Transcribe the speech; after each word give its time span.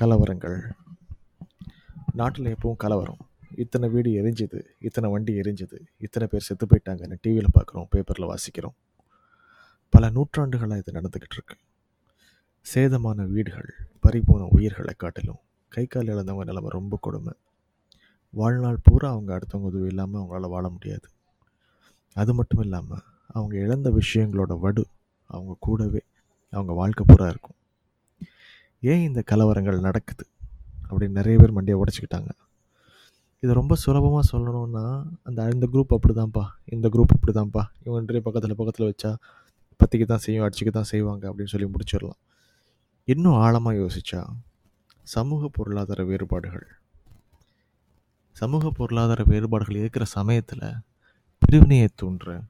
கலவரங்கள். 0.00 0.56
நாட்டில் 2.12 2.48
எப்பவும் 2.54 2.76
கலவரம். 2.76 3.20
இத்தனை 3.62 3.88
வீடு 3.88 4.10
எரிஞ்சுது 4.10 4.60
இத்தனை 4.78 5.10
வண்டி 5.10 5.32
எரிஞ்சுது 5.40 5.78
இத்தனை 5.98 6.28
பேர் 6.30 6.46
செத்து 6.46 6.66
போயிட்டாங்கன்னு 6.66 7.16
டிவியில் 7.20 7.54
பார்க்குறோம் 7.56 7.86
பேப்பரில் 7.90 8.26
வாசிக்கிறோம். 8.30 8.76
பல 9.88 10.10
நூற்றாண்டுகளாக 10.10 10.82
இது 10.82 10.96
நடந்துக்கிட்டு 10.98 11.36
இருக்கு. 11.38 11.56
சேதமான 12.66 13.26
வீடுகள் 13.28 13.70
பறிபோன 14.00 14.48
உயிர்களை 14.50 14.94
காட்டிலும் 14.96 15.40
கை 15.68 15.86
கால் 15.86 16.12
இழந்தவங்க 16.14 16.44
நிலைமை 16.44 16.70
ரொம்ப 16.78 16.98
கொடுமை. 17.00 17.34
வாழ்நாள் 18.30 18.78
பூரா 18.82 19.10
அவங்க 19.10 19.32
அடுத்தவங்க 19.36 19.70
உதவி 19.72 19.86
இல்லாமல் 19.86 20.20
அவங்களால 20.22 20.48
வாழ 20.48 20.68
முடியாது. 20.68 21.08
அது 22.12 22.34
மட்டும் 22.34 22.60
இல்லாமல் 22.60 23.04
அவங்க 23.26 23.54
இழந்த 23.58 23.90
விஷயங்களோட 23.90 24.58
வடு 24.58 24.84
அவங்க 25.30 25.56
கூடவே 25.60 26.02
அவங்க 26.48 26.72
வாழ்க்கை 26.72 27.04
பூரா 27.08 27.28
இருக்கும். 27.28 27.58
ஏன் 28.90 29.02
இந்த 29.02 29.22
கலவரங்கள் 29.30 29.80
நடக்குது? 29.80 30.26
அப்படின்னு 30.90 31.08
நிறைய 31.08 31.38
பேர் 31.38 31.56
மண்டியை 31.56 31.82
உடச்சிக்கிட்டாங்க. 31.82 32.30
இது 33.40 33.54
ரொம்ப 33.54 33.74
சுலபமாக 33.74 34.28
சொல்லணும்னா 34.32 35.04
அந்த 35.22 35.48
இந்த 35.52 35.68
குரூப் 35.72 35.94
அப்படி 35.96 36.14
தான்ப்பா 36.14 36.44
இந்த 36.64 36.88
குரூப் 36.88 37.14
இப்படி 37.14 37.40
தான்ப்பா 37.40 37.62
இவங்க 37.84 38.20
பக்கத்தில் 38.20 38.54
பக்கத்தில் 38.54 38.88
வச்சா 38.90 39.14
பத்திக்கு 39.80 40.04
தான் 40.04 40.18
செய்யும் 40.18 40.48
அடிச்சுக்கு 40.48 40.70
தான் 40.70 40.90
செய்வாங்க 40.92 41.32
அப்படின்னு 41.32 41.52
சொல்லி 41.54 41.68
முடிச்சிடலாம். 41.68 42.20
இன்னும் 43.04 43.34
ஆழமாக 43.34 43.76
யோசித்தா 43.76 44.26
சமூக 45.02 45.48
பொருளாதார 45.48 46.04
வேறுபாடுகள். 46.04 46.66
சமூக 48.30 48.70
பொருளாதார 48.70 49.22
வேறுபாடுகள் 49.26 49.76
இருக்கிற 49.76 50.04
சமயத்தில் 50.04 50.66
பிரிவினையை 51.38 51.88
தூண்டுற 52.02 52.42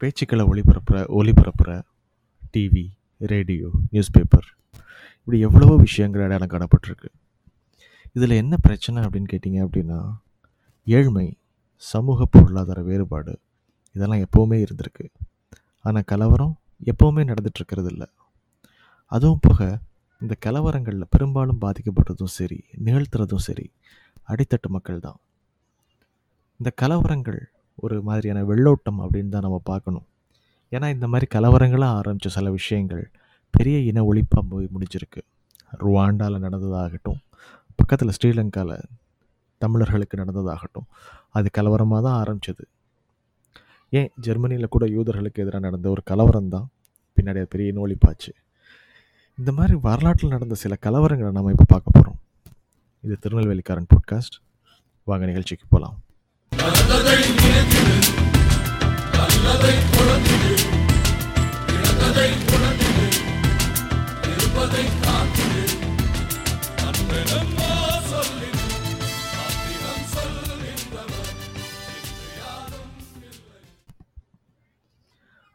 பேச்சுக்களை 0.00 0.44
ஒளிபரப்புற 0.50 0.98
ஒளிபரப்புற 1.18 1.82
டிவி 2.52 2.86
ரேடியோ 3.16 3.70
நியூஸ் 3.90 4.10
பேப்பர் 4.10 4.56
இப்படி 5.28 5.46
எவ்வளவோ 5.46 5.74
விஷயங்கள் 5.86 6.22
அடையாளம் 6.24 6.50
காணப்பட்டிருக்கு 6.52 7.08
இதில் 8.16 8.34
என்ன 8.42 8.54
பிரச்சனை 8.66 8.98
அப்படின்னு 9.04 9.28
கேட்டிங்க 9.32 9.58
அப்படின்னா 9.64 9.98
ஏழ்மை 10.86 11.24
சமூக 11.76 12.26
பொருளாதார 12.34 12.82
வேறுபாடு 12.82 13.32
இதெல்லாம் 13.96 14.22
எப்போவுமே 14.26 14.58
இருந்திருக்கு. 14.64 15.06
ஆனால் 15.84 16.06
கலவரம் 16.12 16.54
எப்போவுமே 16.90 17.24
நடந்துட்டுருக்கிறது 17.30 17.90
இல்லை. 17.92 18.08
அதுவும் 19.12 19.44
போக 19.48 19.68
இந்த 20.20 20.36
கலவரங்களில் 20.46 21.10
பெரும்பாலும் 21.16 21.60
பாதிக்கப்படுறதும் 21.66 22.34
சரி 22.38 22.58
நிகழ்த்துறதும் 22.86 23.44
சரி 23.48 23.66
அடித்தட்டு 24.28 24.70
மக்கள் 24.78 25.04
தான். 25.08 25.20
இந்த 26.60 26.72
கலவரங்கள் 26.84 27.40
ஒரு 27.74 27.98
மாதிரியான 28.02 28.46
வெள்ளோட்டம் 28.52 29.04
அப்படின்னு 29.04 29.34
தான் 29.36 29.48
நம்ம 29.48 29.62
பார்க்கணும். 29.72 30.08
ஏன்னா 30.72 30.90
இந்த 30.98 31.06
மாதிரி 31.06 31.28
கலவரங்களாக 31.38 32.00
ஆரம்பித்த 32.00 32.36
சில 32.40 32.50
விஷயங்கள் 32.60 33.06
பெரிய 33.50 33.78
இன 33.78 34.02
ஒழிப்பாக 34.02 34.42
போய் 34.48 34.68
முடிஞ்சிருக்கு. 34.74 35.20
ருவாண்டாவில் 35.78 36.44
நடந்ததாகட்டும் 36.44 37.20
பக்கத்தில் 37.76 38.08
ஸ்ரீலங்காவில் 38.08 38.88
தமிழர்களுக்கு 39.58 40.16
நடந்ததாகட்டும் 40.16 40.86
அது 41.30 41.50
கலவரமாக 41.52 42.02
தான் 42.02 42.18
ஆரம்பிச்சது. 42.24 42.64
ஏன்? 43.90 44.10
ஜெர்மனியில் 44.20 44.68
கூட 44.68 44.86
யூதர்களுக்கு 44.86 45.38
எதிராக 45.38 45.58
நடந்த 45.58 45.90
ஒரு 45.90 46.02
கலவரம் 46.04 46.48
தான். 46.48 46.68
பின்னாடி 47.16 47.36
அது 47.36 47.46
பெரிய 47.46 47.72
இன 47.72 47.86
ஒழிப்பாச்சு. 47.86 48.32
இந்த 49.38 49.52
மாதிரி 49.52 49.78
வரலாற்றில் 49.82 50.30
நடந்த 50.30 50.54
சில 50.54 50.76
கலவரங்களை 50.86 51.30
நம்ம 51.30 51.50
இப்போ 51.50 51.64
பார்க்க 51.68 51.90
போகிறோம் 51.90 52.18
இது 53.04 53.18
திருநெல்வேலிக்காரன் 53.20 53.90
பாட்காஸ்ட் 53.94 54.38
வாங்க 55.04 55.26
நிகழ்ச்சிக்கு 55.26 55.66
போகலாம் 55.68 55.96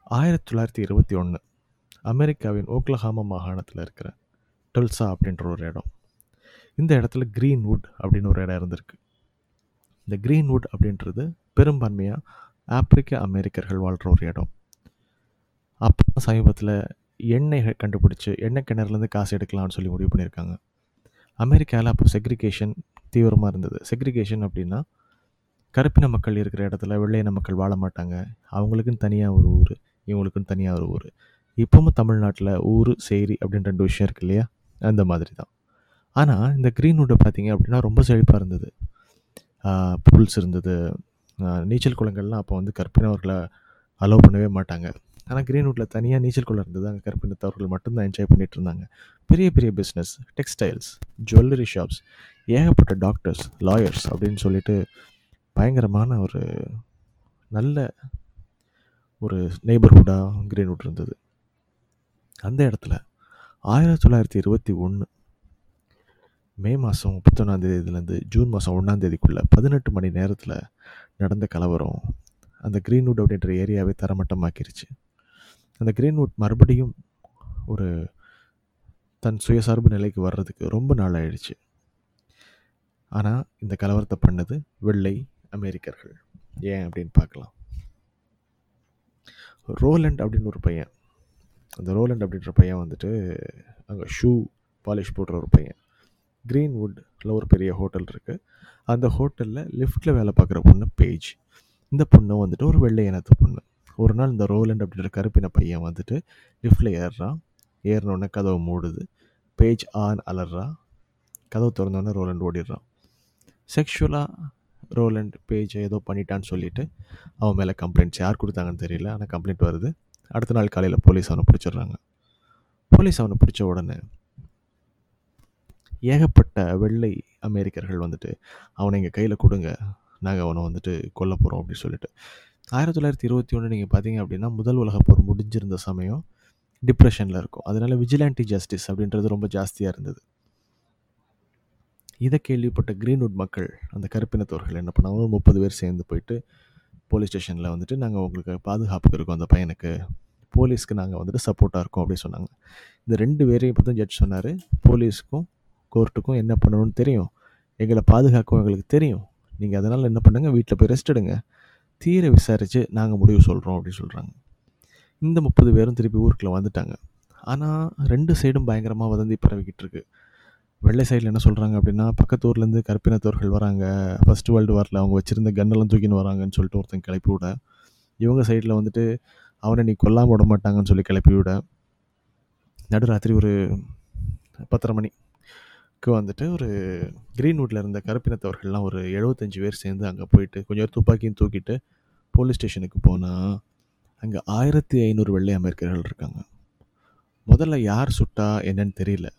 ஆயிரத்தி 0.04 0.56
தொள்ளாயிரத்தி 0.56 0.80
இருபத்தி 0.80 1.16
ஒன்று 1.16 1.42
அமெரிக்காவின் 2.02 2.68
ஓக்லஹாமா 2.68 3.24
மாகாணத்தில் 3.24 3.82
இருக்கிற 3.82 4.14
டொல்சா 4.74 5.14
அப்படின்ற 5.14 5.44
ஒரு 5.44 5.66
இடம். 5.66 5.84
இந்த 6.76 6.96
இடத்துல 6.96 7.22
க்ரீன்வுட் 7.38 7.86
அப்படின்னு 8.04 8.28
ஒரு 8.28 8.42
இடம் 8.42 8.70
இருந்திருக்கு. 8.70 8.98
இந்த 10.08 10.28
க்ரீன்வுட் 10.28 10.68
அப்படின்றது 10.78 11.32
பெரும்பான்மையாக 11.54 12.22
ஆப்பிரிக்க 12.66 13.20
அமெரிக்கர்கள் 13.20 13.78
வாழ்கிற 13.78 14.10
ஒரு 14.10 14.28
இடம். 14.28 14.50
அப்போ 15.78 16.04
சமீபத்தில் 16.16 16.86
எண்ணெய் 17.36 17.64
கண்டுபிடிச்சி 17.84 18.32
எண்ணெய் 18.48 18.66
கிணறுலேருந்து 18.70 19.10
காசு 19.16 19.32
எடுக்கலாம்னு 19.38 19.76
சொல்லி 19.76 19.90
முடிவு 19.94 20.10
பண்ணியிருக்காங்க. 20.14 20.54
அமெரிக்காவில் 21.40 21.92
அப்போ 21.92 22.06
செக்ரிகேஷன் 22.16 22.74
தீவிரமாக 23.14 23.52
இருந்தது. 23.54 23.78
செக்ரிகேஷன் 23.90 24.44
அப்படின்னா 24.48 24.80
கருப்பின 25.76 26.08
மக்கள் 26.16 26.40
இருக்கிற 26.42 26.62
இடத்துல 26.70 26.98
வெள்ளையின 27.04 27.32
மக்கள் 27.38 27.60
வாழ 27.62 27.74
மாட்டாங்க. 27.84 28.16
அவங்களுக்குன்னு 28.58 29.04
தனியாக 29.06 29.38
ஒரு 29.38 29.48
ஊர் 29.60 29.74
இவங்களுக்குன்னு 30.10 30.52
தனியாக 30.54 30.78
ஒரு 30.80 30.88
ஊர். 30.96 31.08
இப்போவும் 31.64 31.96
தமிழ்நாட்டில் 32.00 32.52
ஊர் 32.74 32.92
சேரி 33.08 33.36
அப்படின்னு 33.42 33.70
ரெண்டு 33.72 33.88
விஷயம் 33.88 34.08
இருக்கு 34.08 34.26
இல்லையா? 34.26 34.46
அந்த 34.92 35.02
மாதிரி 35.12 35.34
தான் 35.40 35.52
ஆனால் 36.22 36.48
இந்த 36.58 36.70
க்ரீன்வுட்டை 36.78 37.16
பார்த்தீங்க 37.24 37.50
அப்படின்னா 37.56 37.80
ரொம்ப 37.88 38.02
செழிப்பாக 38.10 38.40
இருந்தது. 38.42 38.70
புல்ஸ் 40.08 40.38
இருந்தது. 40.42 40.76
நீச்சல் 41.70 41.98
குளங்கள்லாம் 42.00 42.42
அப்போ 42.44 42.54
வந்து 42.60 42.72
கற்பினவர்களை 42.80 43.38
அலோவ் 44.02 44.26
பண்ணவே 44.26 44.48
மாட்டாங்க. 44.58 44.88
ஆனால் 45.28 45.44
க்ரீன்வுட்டில் 45.44 45.92
தனியாக 45.96 46.24
நீச்சல் 46.24 46.48
குளம் 46.50 46.66
இருந்தது. 46.66 46.88
அங்கே 46.90 47.04
கற்பினத்தவர்கள் 47.10 47.72
மட்டும்தான் 47.74 48.08
என்ஜாய் 48.10 48.30
பண்ணிகிட்டு 48.32 48.58
இருந்தாங்க. 48.58 48.84
பெரிய 49.30 49.52
பெரிய 49.52 49.72
பிஸ்னஸ் 49.80 50.12
டெக்ஸ்டைல்ஸ் 50.40 50.90
ஜுவல்லரி 51.32 51.68
ஷாப்ஸ் 51.74 52.00
ஏகப்பட்ட 52.46 52.94
டாக்டர்ஸ் 53.06 53.44
லாயர்ஸ் 53.60 54.06
அப்படின்னு 54.12 54.42
சொல்லிட்டு 54.46 54.76
பயங்கரமான 55.54 56.20
ஒரு 56.20 56.42
நல்ல 57.52 57.78
ஒரு 59.18 59.40
நெய்பர்ஹுட்டாக 59.70 60.46
க்ரீன்வுட் 60.52 60.86
இருந்தது. 60.86 61.14
அந்த 62.42 62.62
இடத்துல 62.70 62.94
ஆயிரத்தி 63.60 64.02
தொள்ளாயிரத்தி 64.04 64.36
இருபத்தி 64.36 64.72
ஒன்று 64.86 65.06
மே 66.64 66.72
மாதம் 66.76 67.14
முப்பத்தொன்னாந்தேதியிலேருந்து 67.14 68.18
ஜூன் 68.34 68.50
மாதம் 68.50 68.76
ஒன்றாந்தேதிக்குள்ளே 68.80 69.42
பதினெட்டு 69.50 69.92
மணி 69.92 70.10
நேரத்தில் 70.10 70.56
நடந்த 71.22 71.46
கலவரம் 71.46 72.02
அந்த 72.66 72.78
க்ரீன்வுட் 72.90 73.22
அப்படின்ற 73.22 73.50
ஏரியாவே 73.62 73.94
தரமட்டமாக்கிருச்சு. 74.02 74.86
அந்த 75.80 75.92
க்ரீன்வுட் 75.98 76.34
மறுபடியும் 76.44 76.94
ஒரு 77.66 77.88
தன் 79.24 79.44
சுயசார்பு 79.46 79.90
நிலைக்கு 79.96 80.20
வர்றதுக்கு 80.22 80.74
ரொம்ப 80.76 80.94
நாள் 80.94 81.18
ஆயிடுச்சு. 81.20 81.54
ஆனால் 83.12 83.44
இந்த 83.64 83.74
கலவரத்தை 83.82 84.18
பண்ணது 84.28 84.56
வெள்ளை 84.88 85.16
அமெரிக்கர்கள். 85.50 86.16
ஏன் 86.72 86.84
அப்படின்னு 86.88 87.14
பார்க்கலாம். 87.20 87.54
ரோலண்ட் 89.84 90.22
அப்படின்னு 90.24 90.52
ஒரு 90.54 90.60
பையன். 90.60 90.92
அந்த 91.78 91.90
ரோலண்ட் 91.98 92.24
அப்படின்ற 92.26 92.52
பையன் 92.60 92.82
வந்துட்டு 92.84 93.12
அங்கே 93.90 94.06
ஷூ 94.18 94.32
பாலிஷ் 94.88 95.16
போடுற 95.18 95.34
ஒரு 95.42 95.50
பையன். 95.50 95.78
க்ரீன்வுட்டில் 96.46 97.36
ஒரு 97.38 97.48
பெரிய 97.54 97.72
ஹோட்டல் 97.80 98.08
இருக்குது 98.14 98.42
அந்த 98.94 99.08
ஹோட்டலில் 99.18 99.70
லிஃப்ட்டில் 99.82 100.18
வேலை 100.18 100.32
பார்க்குற 100.40 100.60
பொண்ணு 100.70 100.86
பேஜ் 101.02 101.30
இந்த 101.92 102.04
பொண்ணு 102.14 102.34
வந்துட்டு 102.42 102.66
ஒரு 102.72 102.80
வெள்ளை 102.80 103.06
இனத்து 103.12 103.34
பொண்ணு. 103.40 103.62
ஒரு 103.96 104.14
நாள் 104.14 104.34
இந்த 104.36 104.46
ரோலண்ட் 104.54 104.84
அப்படின்ற 104.84 105.10
கருப்பின 105.18 105.50
பையன் 105.58 105.86
வந்துட்டு 105.88 106.16
லிஃப்ட்டில் 106.64 106.92
ஏறுறான் 107.02 107.38
ஏறினோடனே 107.84 108.28
கதவு 108.30 108.60
மூடுது. 108.70 109.02
பேஜ் 109.60 109.86
ஆன் 110.06 110.22
அலறான் 110.32 110.74
கதவு 111.54 111.72
திறந்தோடனே 111.80 112.12
ரோலண்ட் 112.20 112.44
ஓடிடுறான் 112.48 112.84
செக்ஷுவலாக 113.70 114.50
ரோலண்ட் 115.00 115.36
பேஜ் 115.50 115.76
ஏதோ 115.78 115.98
பண்ணிட்டான்னு 116.08 116.50
சொல்லிவிட்டு 116.52 116.84
அவன் 117.42 117.58
மேலே 117.60 117.74
கம்ப்ளைண்ட்ஸ் 117.82 118.22
யார் 118.24 118.40
கொடுத்தாங்கன்னு 118.42 118.84
தெரியல. 118.86 119.08
ஆனால் 119.14 119.32
கம்ப்ளைண்ட் 119.34 119.64
வருது. 119.68 119.90
அடுத்த 120.36 120.56
நாள் 120.58 120.74
காலையில் 120.76 121.04
போலீஸ் 121.04 121.30
அவனை 121.32 121.46
பிடிச்சிடுறாங்க. 121.50 121.96
போலீஸ் 122.92 123.20
அவனை 123.22 123.36
பிடிச்ச 123.44 123.62
உடனே 123.72 123.98
ஏகப்பட்ட 126.00 126.64
வெள்ளை 126.78 127.12
அமெரிக்கர்கள் 127.40 128.04
வந்துட்டு 128.06 128.32
அவனை 128.80 128.98
எங்கள் 129.00 129.16
கையில் 129.18 129.42
கொடுங்க. 129.44 129.70
நாங்கள் 130.26 130.46
அவனை 130.46 130.62
வந்துட்டு 130.68 130.94
கொல்ல 131.14 131.34
போகிறோம் 131.36 131.62
அப்படின்னு 131.62 131.84
சொல்லிட்டு 131.86 132.10
ஆயிரத்தி 132.72 133.00
தொள்ளாயிரத்தி 133.00 133.24
இருபத்தி 133.24 133.56
ஒன்று 133.58 133.70
நீங்கள் 133.70 133.90
பார்த்தீங்க 133.94 134.20
அப்படின்னா 134.24 134.50
முதல் 134.52 134.76
உலகப் 134.76 135.04
போர் 135.06 135.20
முடிஞ்சிருந்த 135.30 135.74
சமயம் 135.74 136.26
டிப்ரெஷனில் 136.84 137.38
இருக்கும். 137.38 137.66
அதனால் 137.66 137.94
விஜிலாண்டி 137.98 138.44
ஜஸ்டிஸ் 138.44 138.92
அப்படின்றது 138.92 139.28
ரொம்ப 139.28 139.48
ஜாஸ்தியாக 139.48 139.94
இருந்தது. 139.94 140.22
இதை 142.18 142.40
கேள்விப்பட்ட 142.42 142.94
க்ரீன்வுட் 142.94 143.34
மக்கள் 143.34 143.80
அந்த 143.92 144.08
கருப்பினத்தோர்கள் 144.14 144.76
என்ன 144.76 144.92
பண்ணாங்க? 144.96 145.28
முப்பது 145.28 145.60
பேர் 145.60 145.70
சேர்ந்து 145.70 146.06
போயிட்டு 146.08 146.44
போலீஸ் 147.08 147.30
ஸ்டேஷனில் 147.30 147.70
வந்துட்டு 147.74 147.96
நாங்கள் 147.96 148.22
உங்களுக்கு 148.22 148.60
பாதுகாப்புக்கு 148.62 149.18
இருக்கோம். 149.18 149.38
அந்த 149.40 149.48
பையனுக்கு 149.56 149.92
போலீஸ்க்கு 150.58 150.94
நாங்கள் 150.94 151.20
வந்துட்டு 151.22 151.42
சப்போர்ட்டாக 151.46 151.84
இருக்கோம் 151.84 152.04
அப்படின்னு 152.04 152.24
சொன்னாங்க. 152.26 152.50
இந்த 153.06 153.16
ரெண்டு 153.24 153.46
பேரையும் 153.50 153.76
பார்த்தா 153.78 153.94
ஜட்ஜ் 153.94 154.18
சொன்னார். 154.18 154.52
போலீஸுக்கும் 154.90 155.46
கோர்ட்டுக்கும் 155.96 156.36
என்ன 156.36 156.56
பண்ணணும்னு 156.66 156.94
தெரியும். 156.94 157.32
எங்களை 157.76 158.02
பாதுகாக்கவும் 158.12 158.62
எங்களுக்கு 158.64 158.88
தெரியும். 158.88 159.24
நீங்கள் 159.58 159.80
அதனால் 159.80 160.04
என்ன 160.04 160.20
பண்ணுங்கள் 160.30 160.52
வீட்டில் 160.52 160.78
போய் 160.78 160.92
ரெஸ்ட் 160.94 161.12
எடுங்க. 161.14 161.42
தீர 162.02 162.30
விசாரித்து 162.36 162.82
நாங்கள் 162.98 163.20
முடிவு 163.22 163.42
சொல்கிறோம் 163.50 163.76
அப்படின்னு 163.78 164.00
சொல்கிறாங்க 164.02 164.32
இந்த 165.22 165.40
முப்பது 165.46 165.70
பேரும் 165.76 165.98
திருப்பி 166.00 166.18
ஊருக்குள்ளே 166.26 166.54
வந்துட்டாங்க. 166.56 166.94
ஆனால் 167.52 167.84
ரெண்டு 168.12 168.34
சைடும் 168.40 168.68
பயங்கரமாக 168.70 169.10
வதந்தி 169.14 169.36
பரவிக்கிட்டு 169.46 169.84
இருக்கு. 169.84 170.02
வெள்ளை 170.82 171.04
சைடில் 171.10 171.30
என்ன 171.32 171.42
சொல்கிறாங்க 171.46 171.76
அப்படின்னா 171.80 172.06
பக்கத்து 172.22 172.48
ஊர்லேருந்து 172.50 172.82
கற்பினத்தோர்கள் 172.90 173.54
வராங்க. 173.58 173.84
ஃபஸ்ட் 174.26 174.52
வேர்ல்டு 174.54 174.76
வாரில் 174.78 175.00
அவங்க 175.02 175.16
வச்சுருந்த 175.20 175.52
கன்னெல்லாம் 175.60 175.92
தூக்கின்னு 175.94 176.20
வராங்கன்னு 176.22 176.56
சொல்லிட்டு 176.58 176.80
ஒருத்தன் 176.82 177.06
கிளப்பி 177.08 177.32
விட 177.34 177.48
இவங்க 178.20 178.42
சைடில் 178.50 178.78
வந்துட்டு 178.80 179.04
அவனை 179.64 179.84
நீ 179.90 179.94
கொல்லாம 180.04 180.30
விட 180.34 180.46
மாட்டாங்கன்னு 180.52 180.92
சொல்லி 180.92 181.06
கிளப்பி 181.10 181.34
விட 181.38 181.52
நடுராத்திரி 182.94 183.34
ஒரு 183.42 183.52
பத்தரை 184.72 184.94
மணி 184.96 185.10
மணிக்கு 186.04 186.22
வந்துட்டு 186.22 186.46
ஒரு 186.56 186.68
கிரீன்வுட்டில் 187.38 187.80
இருந்த 187.82 188.00
கருப்பினத்தவர்கள்லாம் 188.08 188.86
ஒரு 188.88 189.02
எழுபத்தஞ்சு 189.18 189.60
பேர் 189.64 189.78
சேர்ந்து 189.82 190.04
அங்கே 190.10 190.26
போயிட்டு 190.32 190.60
கொஞ்சம் 190.68 190.90
துப்பாக்கியும் 190.96 191.38
தூக்கிட்டு 191.42 191.76
போலீஸ் 192.36 192.58
ஸ்டேஷனுக்கு 192.58 192.98
போனால் 193.02 193.54
அங்கே 194.24 194.40
ஆயிரத்தி 194.58 194.98
ஐநூறு 195.06 195.32
வெள்ளை 195.36 195.54
அமெரிக்கர்கள் 195.60 196.04
இருக்காங்க. 196.04 196.40
முதல்ல 197.48 197.80
யார் 197.92 198.12
சுட்டா 198.18 198.48
என்னன்னு 198.70 198.94
தெரியல. 199.02 199.30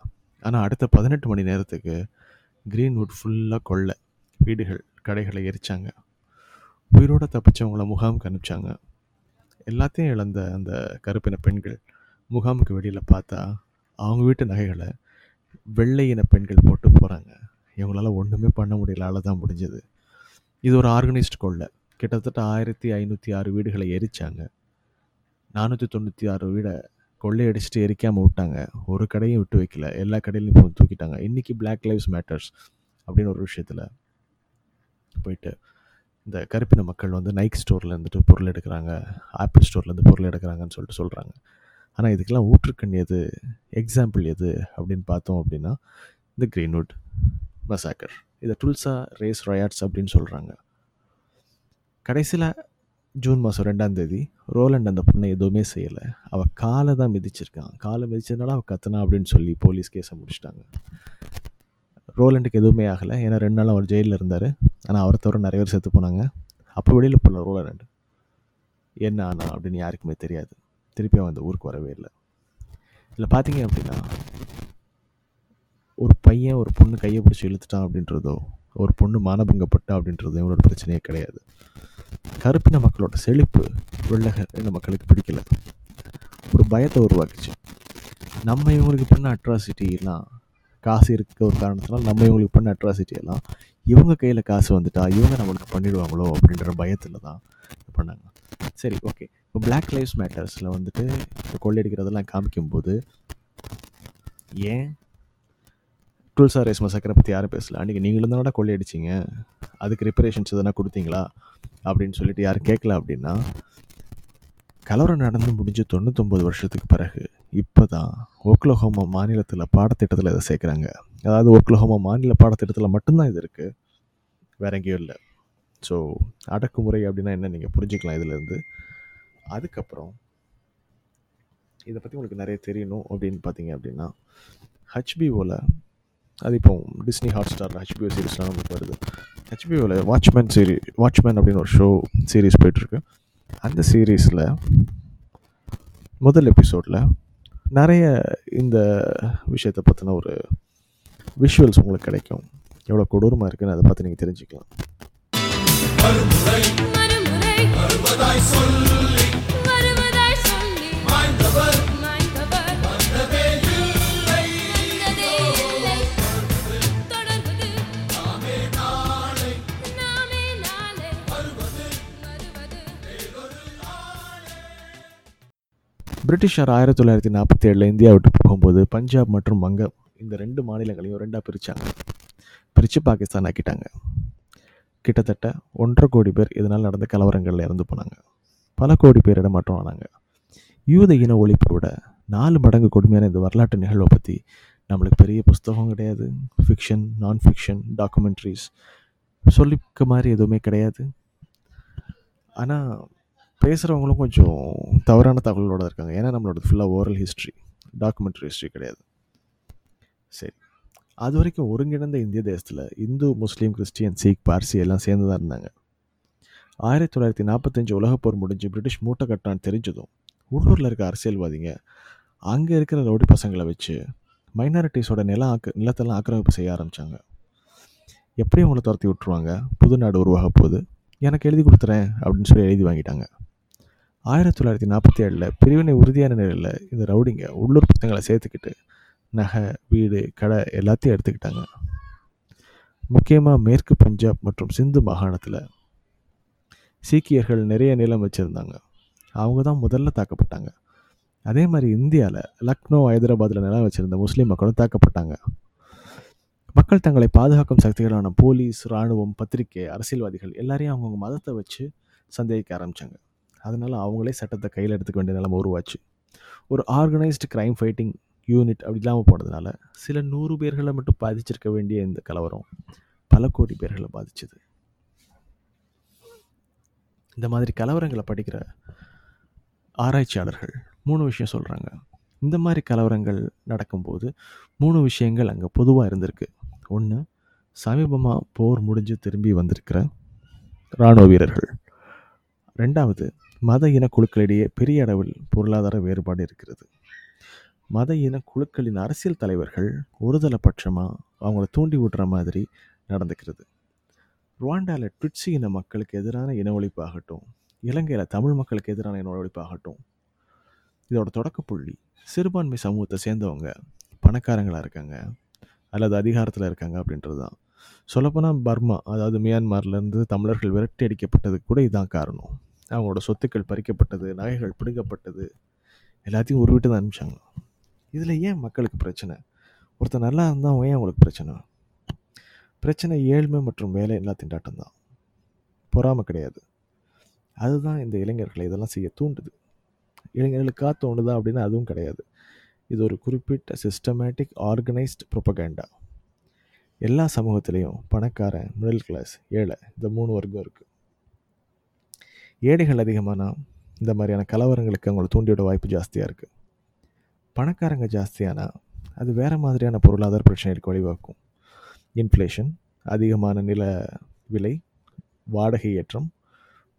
ஆனால் 0.44 0.64
அடுத்த 0.66 0.87
பதினெட்டு 0.87 1.28
மணி 1.28 1.44
நேரத்துக்கு 1.50 1.96
கிரீன்வுட் 2.66 3.14
ஃபுல்லாக 3.19 3.62
கொள்ளை 3.62 3.96
வீடுகள் 4.40 4.82
கடைகளை 5.02 5.44
எரிச்சாங்க. 5.50 5.88
உயிரோட 6.93 7.25
தப்பிச்சவங்கள 7.37 7.87
முகாமுக்கு 7.94 8.31
அனுப்பிச்சாங்க. 8.31 8.70
எல்லாத்தையும் 9.70 10.12
இழந்த 10.14 10.40
அந்த 10.55 10.72
கருப்பின 11.06 11.38
பெண்கள் 11.40 11.78
முகாமுக்கு 12.31 12.78
வெளியில் 12.81 13.08
பார்த்தா 13.14 13.40
அவங்க 13.99 14.22
வீட்டு 14.25 14.52
நகைகளை 14.52 14.90
வெள்ளை 15.62 16.08
இன 16.08 16.22
பெண்கள் 16.28 16.66
போட்டு 16.66 16.88
போகிறாங்க 16.90 17.30
இவங்களால 17.76 18.12
ஒன்றுமே 18.14 18.48
பண்ண 18.54 18.74
முடியலால 18.76 19.20
தான் 19.20 19.40
முடிஞ்சது. 19.42 19.78
இது 20.60 20.76
ஒரு 20.76 20.88
ஆர்கனைஸ்டு 20.88 21.38
கொள்ளை. 21.38 21.66
கிட்டத்தட்ட 21.96 22.42
ஆயிரத்தி 22.42 22.92
ஐநூற்றி 22.92 23.30
ஆறு 23.38 23.52
வீடுகளை 23.52 23.86
எரித்தாங்க 23.96 24.42
நானூற்றி 25.54 25.86
தொண்ணூற்றி 25.94 26.26
ஆறு 26.32 26.46
வீடை 26.54 26.72
கொள்ளையடிச்சிட்டு 27.24 27.82
எரிக்காமல் 27.86 28.24
விட்டாங்க. 28.24 28.68
ஒரு 28.86 29.06
கடையும் 29.06 29.42
விட்டு 29.42 29.58
வைக்கல. 29.60 29.96
எல்லா 30.02 30.16
கடையிலையும் 30.16 30.56
இப்போ 30.56 30.72
தூக்கிட்டாங்க. 30.80 31.16
இன்றைக்கி 31.26 31.52
பிளாக் 31.60 31.84
லைவ்ஸ் 31.84 32.08
மேட்டர்ஸ் 32.12 32.48
அப்படின்னு 33.08 33.32
ஒரு 33.34 33.40
விஷயத்தில் 33.40 33.84
போயிட்டு 35.24 35.58
இந்த 36.26 36.46
கருப்பின 36.52 36.82
மக்கள் 36.82 37.10
வந்து 37.10 37.32
நைக் 37.32 37.60
ஸ்டோரில் 37.62 37.94
இருந்துட்டு 37.94 38.20
பொருள் 38.26 38.50
எடுக்கிறாங்க. 38.52 38.92
ஆப்பிள் 39.30 39.66
ஸ்டோர்லேருந்து 39.68 40.06
பொருள் 40.10 40.28
எடுக்கிறாங்கன்னு 40.30 40.74
சொல்லிட்டு 40.76 40.98
சொல்கிறாங்க 41.00 41.32
ஆனால் 41.94 42.12
இதுக்கெல்லாம் 42.14 42.49
ஊற்றுக்கண் 42.50 42.93
எது? 42.93 43.31
எக்ஸாம்பிள் 43.70 44.23
எது? 44.23 44.50
அப்படின்னு 44.76 45.05
பார்த்தோம் 45.05 45.44
அப்படின்னா 45.44 45.73
இந்த 46.38 46.46
க்ரீன்வுட் 46.55 46.93
மசாக்கர் 47.69 48.14
இதை 48.38 48.55
டுல்சா 48.64 49.06
ரேஸ் 49.14 49.49
ரயாட்ஸ் 49.49 49.82
அப்படின்னு 49.85 50.12
சொல்கிறாங்க 50.17 50.52
கடைசியில் 52.02 52.49
ஜூன் 53.14 53.41
மாதம் 53.41 53.67
ரெண்டாம் 53.67 53.93
தேதி 53.93 54.31
ரோலண்ட் 54.46 54.87
அந்த 54.87 55.02
பொண்ணை 55.11 55.29
எதுவுமே 55.29 55.62
செய்யலை. 55.75 56.05
அவள் 56.25 56.50
காலை 56.55 56.94
தான் 56.94 57.12
மிதிச்சிருக்கான். 57.12 57.76
காலை 57.76 58.11
மிதிச்சதுனால 58.11 58.55
அவள் 58.56 58.70
கத்தனா 58.73 58.99
அப்படின்னு 59.05 59.25
சொல்லி 59.25 59.56
போலீஸ் 59.58 59.90
கேஸை 59.94 60.14
முடிச்சிட்டாங்க. 60.20 60.62
ரோலண்டுக்கு 62.17 62.61
எதுவுமே 62.62 62.87
ஆகலை. 62.87 63.17
ஏன்னா 63.26 63.37
ரெண்டு 63.37 63.58
நாள் 63.62 63.69
அவர் 63.69 63.85
ஜெயிலில் 63.85 64.12
இருந்தார். 64.12 64.49
ஆனால் 64.87 65.02
அவரை 65.02 65.19
தவிர 65.20 65.38
நிறைய 65.38 65.64
பேர் 65.64 65.75
செத்து 65.75 65.90
போனாங்க. 65.90 66.25
அப்போ 66.73 66.94
வெளியில் 66.94 67.23
போகல 67.23 67.44
ரோலண்ட். 67.44 67.85
என்ன 68.93 69.26
ஆனா 69.26 69.44
அப்படின்னு 69.55 69.76
யாருக்குமே 69.76 70.14
தெரியாது. 70.19 70.52
திருப்பி 70.96 71.19
அவன் 71.20 71.32
அந்த 71.32 71.46
ஊருக்கு 71.49 71.70
வரவே 71.70 71.91
இல்லை. 71.96 72.11
இதில் 73.12 73.32
பார்த்தீங்க 73.35 73.61
அப்படின்னா 73.67 73.96
ஒரு 75.99 76.14
பையன் 76.26 76.61
ஒரு 76.61 76.70
பொண்ணு 76.79 76.96
கையை 77.02 77.20
பிடிச்சி 77.25 77.44
இழுத்துட்டான் 77.49 77.85
அப்படின்றதோ 77.87 78.35
ஒரு 78.82 78.93
பொண்ணு 79.00 79.19
மானபங்கப்பட்டா 79.26 79.93
அப்படின்றதோ 79.99 80.38
இவனோட 80.43 80.62
பிரச்சனையே 80.69 81.00
கிடையாது. 81.08 81.38
கருப்பின 82.44 82.81
மக்களோட 82.85 83.17
செழிப்பு 83.25 83.62
வெள்ளக 84.11 84.38
இந்த 84.61 84.70
மக்களுக்கு 84.76 85.06
பிடிக்கல. 85.11 85.43
ஒரு 86.55 86.64
பயத்தை 86.73 86.99
உருவாக்குச்சு. 87.06 87.52
நம்ம 88.49 88.73
இவங்களுக்கு 88.79 89.06
பண்ண 89.12 89.26
அட்ராசிட்டி 89.37 89.87
எல்லாம் 89.99 90.25
காசு 90.87 91.08
இருக்க 91.17 91.44
ஒரு 91.50 91.56
காரணத்தினால் 91.62 92.06
நம்ம 92.08 92.25
இவங்களுக்கு 92.29 92.56
பண்ண 92.56 92.75
அட்ராசிட்டி 92.75 93.14
எல்லாம் 93.20 93.43
இவங்க 93.93 94.12
கையில் 94.23 94.49
காசு 94.50 94.70
வந்துட்டா 94.76 95.02
இவங்க 95.19 95.35
நம்மளுக்கு 95.40 95.69
பண்ணிடுவாங்களோ 95.75 96.26
அப்படின்ற 96.37 96.73
பயத்தில் 96.81 97.25
தான் 97.29 97.40
பண்ணாங்க. 97.97 98.25
சரி 98.82 98.99
ஓகே 99.11 99.26
இப்போ 99.54 99.66
பிளாக் 99.66 99.92
லைஃப்ஸ் 99.96 100.16
மேட்டர்ஸில் 100.20 100.68
வந்துட்டு 100.74 101.02
இப்போ 101.42 101.56
கொள்ளையடிக்கிறதெல்லாம் 101.64 102.26
காமிக்கும்போது 102.30 102.92
ஏன் 104.72 104.88
டுல்சா 106.36 106.60
ரேஸ் 106.68 106.82
மசக்கரை 106.84 107.14
பற்றி 107.18 107.32
யாரும் 107.34 107.52
பேசல? 107.52 107.78
அன்றைக்கி 107.82 108.00
நீங்களும் 108.06 108.32
தானடா 108.32 108.52
கொள்ளையடிச்சிங்க 108.56 109.10
அதுக்கு 109.84 110.08
ரிப்பரேஷன்ஸ் 110.08 110.52
எதனா 110.54 110.72
கொடுத்தீங்களா? 110.80 111.22
அப்படின்னு 111.88 112.18
சொல்லிட்டு 112.20 112.44
யாரும் 112.46 112.66
கேட்கல 112.70 112.96
அப்படின்னா 113.00 113.34
கலவரம் 114.90 115.24
நடந்து 115.26 115.52
முடிஞ்சு 115.60 115.84
தொண்ணூத்தொம்பது 115.94 116.44
வருஷத்துக்கு 116.48 116.88
பிறகு 116.94 117.22
இப்போ 117.62 117.84
தான் 117.94 118.12
ஓக்லஹோமா 118.52 119.04
மாநிலத்தில் 119.16 119.70
பாடத்திட்டத்தில் 119.78 120.32
இதை 120.34 120.44
சேர்க்குறாங்க. 120.50 120.88
அதாவது 121.28 121.50
ஓக்லஹோமா 121.58 121.98
மாநில 122.08 122.36
பாடத்திட்டத்தில் 122.44 122.94
மட்டும்தான் 122.96 123.30
இது 123.32 123.40
இருக்குது 123.44 123.76
வேற 124.60 124.74
எங்கேயும் 124.80 125.02
இல்லை. 125.04 125.18
ஸோ 125.82 125.96
அடக்குமுறை 126.56 127.02
அப்படின்னா 127.10 127.34
என்ன? 127.38 127.52
நீங்கள் 127.56 127.74
புரிஞ்சுக்கலாம் 127.78 128.18
இதுலேருந்து 128.20 128.58
அதுக்கப்புறம் 129.56 130.12
இதை 131.91 131.99
பற்றி 132.00 132.17
உங்களுக்கு 132.17 132.43
நிறைய 132.43 132.58
தெரியணும் 132.69 133.05
அப்படின்னு 133.12 133.41
பார்த்தீங்க 133.46 133.73
அப்படின்னா 133.76 134.06
ஹச்பிஓவில் 134.94 135.56
அது 136.44 136.55
இப்போ 136.61 136.73
டிஸ்னி 137.08 137.31
ஹாட் 137.35 137.50
ஸ்டார் 137.52 137.75
ஹச்பிஓ 137.81 138.08
சீரீஸ்லாம் 138.14 138.50
நமக்கு 138.50 138.75
வருது. 138.76 138.94
ஹச்பிஓவில் 139.50 139.96
வாட்ச்மேன் 140.11 140.50
சீரி 140.55 140.76
வாட்ச்மேன் 141.02 141.38
அப்படின்னு 141.41 141.62
ஒரு 141.64 141.73
ஷோ 141.79 141.88
சீரீஸ் 142.32 142.61
போயிட்டுருக்கு. 142.62 142.99
அந்த 143.67 143.81
சீரீஸில் 143.91 144.44
முதல் 146.26 146.50
எபிசோடில் 146.52 146.99
நிறைய 147.79 148.05
இந்த 148.62 148.79
விஷயத்தை 149.55 149.82
பற்றின 149.88 150.14
ஒரு 150.20 150.35
விஷுவல்ஸ் 151.44 151.81
உங்களுக்கு 151.82 152.08
கிடைக்கும். 152.08 152.44
எவ்வளோ 152.90 153.06
கொடூரமாக 153.14 153.49
இருக்குன்னு 153.50 153.76
அதை 153.76 153.85
பார்த்து 153.87 154.06
நீங்கள் 154.06 154.23
தெரிஞ்சுக்கலாம். 154.25 154.69
பிரிட்டிஷார் 176.29 176.71
ஆயிரத்தி 176.71 176.99
தொள்ளாயிரத்தி 177.00 177.31
நாற்பத்தி 177.37 177.67
ஏழில் 177.71 177.91
இந்தியா 177.93 178.12
விட்டு 178.12 178.31
போகும்போது 178.37 178.87
பஞ்சாப் 178.88 179.32
மற்றும் 179.35 179.62
வங்கம் 179.65 179.94
இந்த 180.23 180.37
ரெண்டு 180.43 180.61
மாநிலங்களையும் 180.69 181.21
ரெண்டாக 181.23 181.43
பிரித்தாங்க 181.49 181.85
பிரித்து 182.76 183.00
பாகிஸ்தான் 183.02 183.47
ஆக்கிட்டாங்க. 183.49 183.85
கிட்டத்தட்ட 185.00 185.52
ஒன்றரை 185.73 186.07
கோடி 186.11 186.31
பேர் 186.31 186.54
இதனால் 186.57 186.87
நடந்த 186.87 187.07
கலவரங்களில் 187.12 187.64
இறந்து 187.66 187.85
போனாங்க. 187.90 188.14
பல 188.75 188.95
கோடி 188.95 189.21
பேர் 189.23 189.40
இடமாற்றம் 189.43 189.78
ஆனாங்க. 189.81 190.07
யூத 190.85 191.14
இன 191.14 191.37
ஒழிப்பை 191.43 191.71
விட 191.73 191.88
நாலு 192.37 192.61
மடங்கு 192.61 192.88
கொடுமையான 192.88 193.26
இந்த 193.26 193.38
வரலாற்று 193.38 193.78
நிகழ்வை 193.78 194.07
பற்றி 194.11 194.37
நம்மளுக்கு 194.90 195.21
பெரிய 195.23 195.43
புஸ்தகம் 195.50 195.88
கிடையாது. 195.88 196.33
ஃபிக்ஷன் 196.64 197.04
நான் 197.19 197.40
ஃபிக்ஷன் 197.45 197.83
டாக்குமெண்ட்ரிஸ் 198.00 198.64
சொல்லிக்க 199.59 200.07
மாதிரி 200.12 200.31
எதுவுமே 200.37 200.61
கிடையாது. 200.69 201.02
ஆனால் 202.54 202.88
பேசுகிறவங்களும் 203.61 204.16
கொஞ்சம் 204.16 204.75
தவறான 205.04 205.40
தகவலோடு 205.44 205.84
இருக்காங்க. 205.84 206.12
ஏன்னா 206.12 206.34
நம்மளோட 206.37 206.56
ஃபுல்லாக 206.66 206.96
ஓரல் 206.99 207.16
ஹிஸ்ட்ரி 207.16 207.52
டாக்குமெண்ட்ரி 208.00 208.40
ஹிஸ்ட்ரி 208.40 208.68
கிடையாது. 208.68 208.99
சரி. 210.28 210.52
அது 211.14 211.37
வரைக்கும் 211.37 211.68
ஒருங்கிணைந்த 211.68 212.18
இந்திய 212.18 212.42
தேசத்தில் 212.42 212.92
இந்து 212.96 213.34
முஸ்லீம் 213.34 213.73
கிறிஸ்டியன் 213.73 214.14
சீக் 214.23 214.40
பார்சி 214.49 214.73
எல்லாம் 214.73 214.99
சேர்ந்து 214.99 215.28
தான் 215.28 215.40
இருந்தாங்க. 215.40 215.66
ஆயிரத்தி 216.76 217.20
தொள்ளாயிரத்தி 217.20 217.46
நாற்பத்தஞ்சு 217.50 217.92
உலகப்போர் 217.92 218.34
முடிஞ்சு 218.34 218.68
பிரிட்டிஷ் 218.68 218.99
மூட்டை 219.00 219.26
கட்டான்னு 219.26 219.61
தெரிஞ்சதும் 219.62 220.11
உள்ளூரில் 220.49 220.87
இருக்க 220.87 221.12
அரசியல்வாதிங்க 221.12 221.76
அங்கே 222.38 222.76
இருக்கிற 222.76 223.02
ரவுடி 223.02 223.34
பசங்களை 223.34 223.64
வச்சு 223.64 224.04
மைனாரிட்டிஸோட 224.58 225.23
நிலம் 225.25 225.49
ஆக்க 225.49 225.73
நிலத்தெல்லாம் 225.76 226.16
ஆக்கிரமிப்பு 226.18 226.52
செய்ய 226.52 226.73
ஆரம்பித்தாங்க 226.73 227.16
எப்படி 228.34 228.62
அவங்கள 228.62 228.76
துரத்தி 228.76 229.08
விட்டுருவாங்க? 229.08 229.62
புது 229.78 229.99
நாடு 229.99 230.18
உருவாக 230.18 230.49
போகுது. 230.52 230.84
எனக்கு 231.18 231.50
எழுதி 231.50 231.62
கொடுத்துறேன் 231.62 232.06
அப்படின்னு 232.20 232.44
சொல்லி 232.44 232.64
எழுதி 232.64 232.84
வாங்கிட்டாங்க. 232.84 233.25
ஆயிரத்தி 234.26 234.57
தொள்ளாயிரத்தி 234.59 234.87
நாற்பத்தி 234.93 235.21
ஏழில் 235.25 235.54
பிரிவினை 235.59 235.93
உறுதியான 235.93 236.35
நிலையில் 236.35 236.87
இந்த 236.90 237.02
ரவுடிங்க 237.11 237.49
உள்ளூர் 237.62 237.88
பசங்களை 237.90 238.21
சேர்த்துக்கிட்டு 238.28 238.71
நகை 239.31 239.73
வீடு 239.88 240.31
கடை 240.35 240.59
எல்லாத்தையும் 240.81 241.14
எடுத்துக்கிட்டாங்க. 241.14 241.62
முக்கியமாக 243.09 243.59
மேற்கு 243.59 243.95
பஞ்சாப் 243.97 244.40
மற்றும் 244.40 244.69
சிந்து 244.69 245.00
மாகாணத்தில் 245.02 245.59
சீக்கியர்கள் 247.04 247.64
நிறைய 247.64 247.95
நிலம் 247.95 248.25
வச்சுருந்தாங்க. 248.26 248.75
அவங்க 249.35 249.62
தான் 249.62 249.83
முதல்ல 249.83 250.14
தாக்கப்பட்டாங்க. 250.19 250.71
அதே 251.43 251.66
மாதிரி 251.66 251.90
இந்தியாவில் 251.90 252.40
லக்னோ 252.69 253.00
ஹைதராபாத்தில் 253.09 253.64
நிலம் 253.66 253.87
வச்சுருந்த 253.88 254.16
முஸ்லீம் 254.16 254.47
மக்களும் 254.47 254.81
தாக்கப்பட்டாங்க. 254.83 255.37
மக்கள் 256.73 257.00
தங்களை 257.00 257.28
பாதுகாக்கும் 257.33 257.83
சக்திகளான 257.85 258.33
போலீஸ் 258.37 258.87
இராணுவம் 258.87 259.37
பத்திரிகை 259.37 259.87
அரசியல்வாதிகள் 259.87 260.52
எல்லாரையும் 260.52 260.95
அவங்கவுங்க 260.95 261.16
மதத்தை 261.16 261.54
வச்சு 261.54 261.90
சந்தேகிக்க 262.33 262.78
ஆரம்பித்தாங்க 262.78 263.16
அதனால் 263.68 263.94
அவங்களே 264.04 264.33
சட்டத்தை 264.40 264.68
கையில் 264.75 264.94
எடுத்துக்க 264.97 265.18
வேண்டிய 265.21 265.37
நிலைமை 265.38 265.56
உருவாச்சு. 265.62 265.99
ஒரு 266.73 266.83
ஆர்கனைஸ்டு 266.99 267.49
க்ரைம் 267.54 267.76
ஃபைட்டிங் 267.80 268.12
யூனிட் 268.49 268.83
அப்படி 268.87 269.00
இல்லாமல் 269.02 269.28
போனதுனால 269.30 269.68
சில 270.04 270.21
நூறு 270.33 270.54
பேர்களை 270.61 270.92
மட்டும் 270.97 271.21
பாதிச்சிருக்க 271.23 271.68
வேண்டிய 271.76 271.99
இந்த 272.09 272.21
கலவரம் 272.28 272.66
பல 273.33 273.49
கோடி 273.56 273.75
பேர்களை 273.80 274.09
பாதிச்சது. 274.16 274.56
இந்த 277.37 277.47
மாதிரி 277.52 277.73
கலவரங்களை 277.80 278.25
படிக்கிற 278.30 278.56
ஆராய்ச்சியாளர்கள் 279.99 280.75
மூணு 281.09 281.23
விஷயம் 281.30 281.52
சொல்கிறாங்க 281.54 281.88
இந்த 282.44 282.56
மாதிரி 282.64 282.80
கலவரங்கள் 282.90 283.40
நடக்கும்போது 283.73 284.26
மூணு 284.83 284.99
விஷயங்கள் 285.09 285.50
அங்கே 285.52 285.68
பொதுவாக 285.78 286.09
இருந்திருக்கு. 286.11 286.47
ஒன்று 286.97 287.18
சமீபமாக 287.76 288.44
போர் 288.59 288.80
முடிஞ்சு 288.88 289.14
திரும்பி 289.25 289.52
வந்திருக்கிற 289.61 289.99
இராணுவ 290.99 291.26
வீரர்கள். 291.33 291.68
ரெண்டாவது 292.83 293.26
மத 293.68 293.87
இனக்குழுக்களிடையே 293.97 294.66
பெரிய 294.78 295.02
அளவில் 295.04 295.35
பொருளாதார 295.54 295.97
வேறுபாடு 296.06 296.42
இருக்கிறது. 296.42 296.85
மத 297.87 298.11
இன 298.26 298.37
குழுக்களின் 298.50 298.99
அரசியல் 299.04 299.40
தலைவர்கள் 299.42 299.88
ஒருதலை 300.26 300.59
பட்சமாக 300.66 301.18
அவங்கள 301.40 301.64
தூண்டி 301.76 301.97
விடுற 302.02 302.23
மாதிரி 302.35 302.62
நடந்துக்கிறது. 303.11 303.62
ருவாண்டாவில் 304.61 305.12
ட்விட்சி 305.18 305.49
இன 305.56 305.68
மக்களுக்கு 305.68 306.18
எதிரான 306.21 306.54
இன 306.61 306.73
ஒழிப்பாகட்டும் 306.78 307.44
இலங்கையில் 307.83 308.33
தமிழ் 308.35 308.59
மக்களுக்கு 308.61 308.92
எதிரான 308.94 309.18
இன 309.23 309.33
ஒழிப்பாகட்டும் 309.35 310.00
இதோட 311.11 311.28
தொடக்க 311.38 311.62
புள்ளி 311.62 311.94
சிறுபான்மை 312.28 312.78
சமூகத்தை 312.87 313.18
சேர்ந்தவங்க 313.26 313.71
பணக்காரங்களாக 314.25 314.85
இருக்காங்க 314.85 315.14
அல்லது 315.92 316.14
அதிகாரத்தில் 316.21 316.68
இருக்காங்க 316.68 316.97
அப்படின்றது 317.02 317.38
தான். 317.44 317.56
சொல்லப்போனால் 318.09 318.62
பர்மா 318.68 318.97
அதாவது 319.12 319.38
மியான்மர்லேருந்து 319.38 320.23
தமிழர்கள் 320.33 320.75
விரட்டி 320.76 321.04
அடிக்கப்பட்டதுக்கு 321.06 321.71
கூட 321.73 321.80
இதுதான் 321.87 322.14
காரணம். 322.16 322.52
அவங்களோட 322.91 323.17
சொத்துக்கள் 323.26 323.69
பறிக்கப்பட்டது 323.69 324.35
நகைகள் 324.35 324.73
பிடுங்கப்பட்டது 324.79 325.45
எல்லாத்தையும் 326.26 326.62
ஒரு 326.62 326.73
வீட்டு 326.73 326.88
தான் 326.88 327.00
அனுப்பிச்சாங்க. 327.00 327.38
இதில் 328.11 328.41
ஏன் 328.41 328.59
மக்களுக்கு 328.59 328.97
பிரச்சனை? 328.97 329.37
ஒருத்தர் 330.00 330.19
நல்லா 330.19 330.47
இருந்தால் 330.47 330.75
ஏன் 330.75 330.93
அவங்களுக்கு 330.93 331.21
பிரச்சனை? 331.21 331.55
பிரச்சனை 332.81 333.26
ஏழ்மை 333.26 333.61
மற்றும் 333.61 333.93
வேலை 333.93 334.17
எல்லா 334.17 334.35
திண்டாட்டம் 334.43 334.81
தான். 334.83 334.93
பொறாமை 335.91 336.25
கிடையாது. 336.25 336.62
அதுதான் 337.57 338.00
இந்த 338.00 338.19
இளைஞர்களை 338.19 338.67
இதெல்லாம் 338.67 338.95
செய்ய 338.95 339.11
தூண்டுது. 339.21 339.50
இளைஞர்களுக்காக 340.33 340.93
தோணுதா 341.05 341.33
அப்படின்னா 341.38 341.61
அதுவும் 341.61 341.85
கிடையாது. 341.85 342.26
இது 342.87 343.03
ஒரு 343.05 343.19
குறிப்பிட்ட 343.19 343.75
சிஸ்டமேட்டிக் 343.83 344.53
ஆர்கனைஸ்ட் 344.57 345.23
ப்ரொபகேண்டா 345.35 345.85
எல்லா 346.99 347.29
சமூகத்திலையும் 347.37 347.99
பணக்காரன் 348.09 348.71
மிடில் 348.81 349.05
கிளாஸ் 349.07 349.41
ஏழை 349.49 349.76
இந்த 349.97 350.09
மூணு 350.09 350.33
வர்க்கம் 350.33 350.62
இருக்குது 350.64 350.93
ஏழைகள் 352.71 353.02
அதிகமானா 353.04 353.47
இந்த 354.00 354.12
மாதிரியான 354.18 354.44
கலவரங்களுக்கு 354.52 355.11
அவங்களை 355.11 355.28
தூண்டியோட 355.35 355.62
வாய்ப்பு 355.62 355.88
ஜாஸ்தியாக 355.88 356.26
இருக்குது 356.28 356.52
பணக்காரங்க 357.56 358.06
ஜாஸ்தியானா 358.16 358.66
அது 359.21 359.33
வேறு 359.33 359.59
மாதிரியான 359.59 359.99
பொருளாதார 359.99 360.42
பிரச்சனைகளுக்கு 360.49 360.92
வழிவகுக்கும். 360.92 361.38
இன்ஃப்ளேஷன் 362.16 362.71
அதிகமான 363.14 363.61
நில 363.61 363.83
விலை 364.47 364.73
வாடகை 365.56 365.90
ஏற்றம் 365.94 366.28